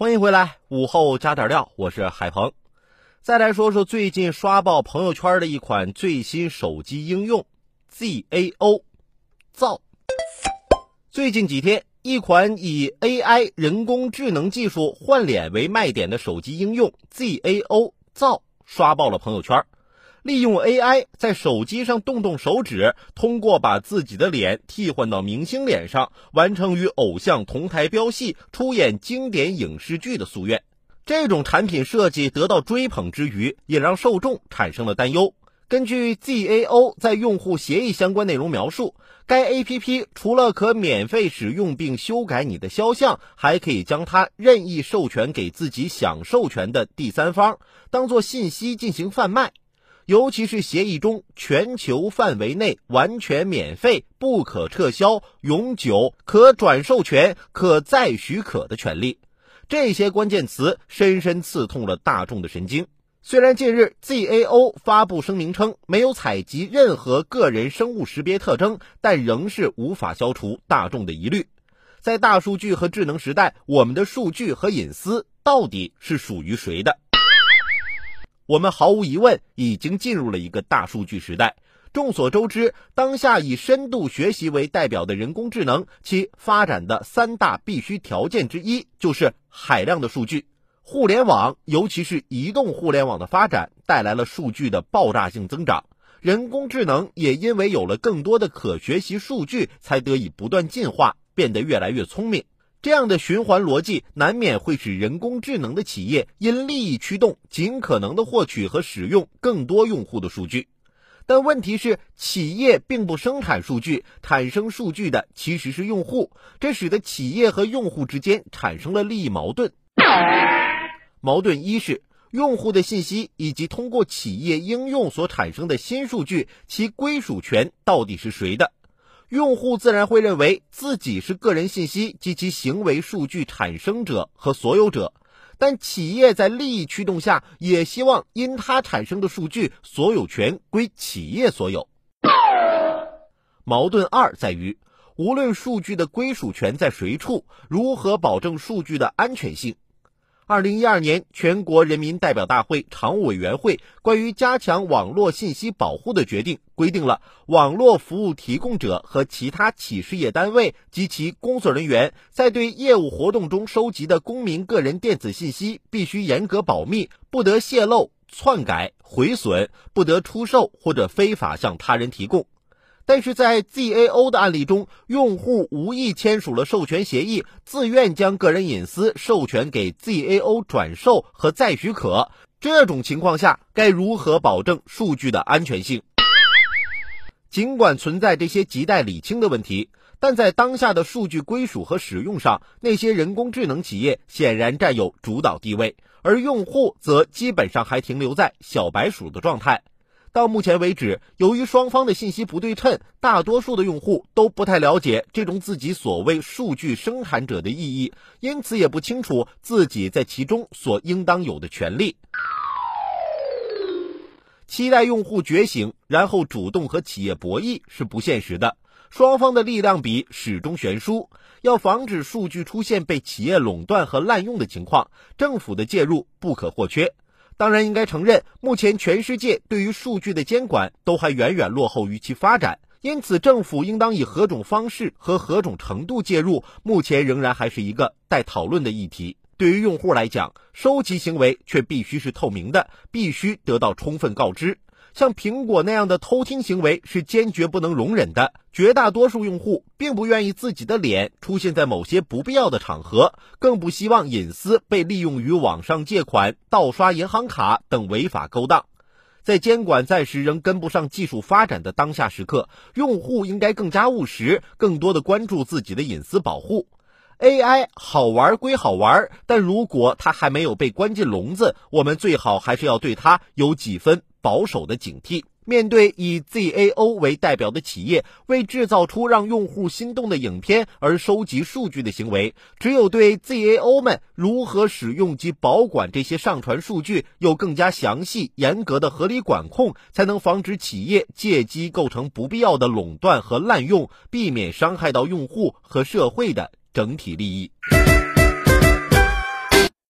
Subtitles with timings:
[0.00, 2.52] 欢迎回来，午后加点料，我是海鹏。
[3.20, 7.44] 再来说说最近刷爆朋友圈的一款最新手机应用
[7.92, 8.80] ZAO，
[9.52, 9.82] 造。
[11.10, 19.66] 最近几天，一款以 AI 人工智能技术换脸为卖点的手机应用 ZAO 造刷爆了朋友圈。
[20.22, 30.62] 利用 AI 在手机上动动手指，通过把自己的脸替换到明星脸上，完成与偶像同台飙戏、出演经典影视剧的夙愿。
[31.06, 35.34] 这种产品设计得到追捧之余，也让受众产生了担忧。
[35.68, 47.58] 根据 ZAO 在用户协议相关内容描述，该 APP 除了可免费使用并修改你的肖像，还可以将它任意授权给自己想授权的第三方，
[47.90, 49.52] 当做信息进行贩卖。
[50.10, 59.20] 尤其是协议中“全球范围内完全免费、不可撤销、永久、可转授权、可再许可”的权利，
[59.68, 62.88] 这些关键词深深刺痛了大众的神经。
[63.22, 71.46] 虽然近日 ZAO 发布声明称没有采集任何个人生物识别特征，但仍是无法消除大众的疑虑。
[72.00, 76.98] 在大数据和智能时代，我们的数据和隐私到底是属于谁的？
[78.50, 81.54] 我们毫无疑问已经进入了一个大数据时代。
[81.92, 90.48] 众所周知，当下以深度学习为代表的人工智能，其发展的三大必须条件之一就是海量的数据。
[90.82, 95.84] 互联网，尤其是移动互联网的发展，带来了数据的爆炸性增长。
[96.18, 102.42] 人工智能也因为有了更多的可学习数据，才得以不断进化，变得越来越聪明。
[102.82, 110.68] 这样的循环逻辑难免会使人工智能的企业因利益驱动，尽可能的获取和使用更多用户的数据。
[111.26, 119.72] 但问题是，企业并不生产数据，产生数据的其实是用户，这使得企业和用户之间产生了利益矛盾。
[121.20, 128.72] 矛盾一是用户的信息以及通过企业应用所产生的新数据，其归属权到底是谁的？
[129.30, 135.12] 用户自然会认为自己是个人信息及其行为数据产生者和所有者，
[135.56, 141.88] 但企业在利益驱动下也希望因它产生的数据所有权归企业所有。
[143.62, 144.78] 矛盾二在于，
[145.14, 149.76] 无论数据的归属权在谁处，如何保证数据的安全性？
[150.50, 172.46] 二零一二年，全国人民代表大会常务委员会关于加强网络信息保护的决定规定了，网络服务提供者和其他企事业单位及其工作人员在对业务活动中收集的公民个人电子信息必须严格保密，不得泄露、篡改、毁损，不得出售或者非法向他人提供。
[173.06, 182.30] 但是在 ZAO 的案例中，用户无意签署了授权协议，自愿将个人隐私授权给 ZAO 转售和再许可。
[182.60, 186.02] 这种情况下，该如何保证数据的安全性？
[187.50, 189.88] 尽管存在这些亟待理清的问题，
[190.20, 199.82] 但在当下的数据归属和使用上，那些人工智能企业显然占有主导地位，而用户则基本上还停留在小白鼠的状态。
[200.32, 212.16] 到目前为止，由于双方的信息不对称，大多数的用户都不太了解这种自己所谓数据生产者的意义，因此也不清楚自己在其中所应当有的权利。
[214.68, 218.76] 期待用户觉醒，然后主动和企业博弈是不现实的，
[219.10, 221.28] 双方的力量比始终悬殊。
[221.62, 227.12] 要防止数据出现被企业垄断和滥用的情况，政府的介入不可或缺。
[227.60, 239.36] 当然，应该承认，目前全世界对于数据的监管都还远远落后于其发展，因此政府应当以何种方式和何种程度介入，目前仍然还是一个待讨论的议题。
[239.58, 244.78] 对于用户来讲，收集行为却必须是透明的，必须得到充分告知。
[245.14, 248.52] 像苹果那样的偷听行为是坚决不能容忍的。
[248.72, 258.86] 绝大多数用户并不愿意自己的脸出现在某些不必要的场合，更不希望隐私被利用于网上借款、盗刷银行卡等违法勾当。
[259.42, 266.86] 在监管暂时仍跟不上技术发展的当下时刻，用户应该更加务实，更多的关注自己的隐私保护。
[267.40, 274.22] AI 好玩归好玩，但如果它还没有被关进笼子，我们最好还是要对它有几分。
[274.42, 275.44] 保守的警惕。
[275.66, 297.70] 面对以 ZAO 为代表的企业为制造出让用户心动的影片而收集数据的行为，只有对 ZAO 们如何使用及保管这些上传数据有更加详细、严格的合理管控，才能防止企业借机构成不必要的垄断和滥用，避免伤害到用户和社会的整体利益。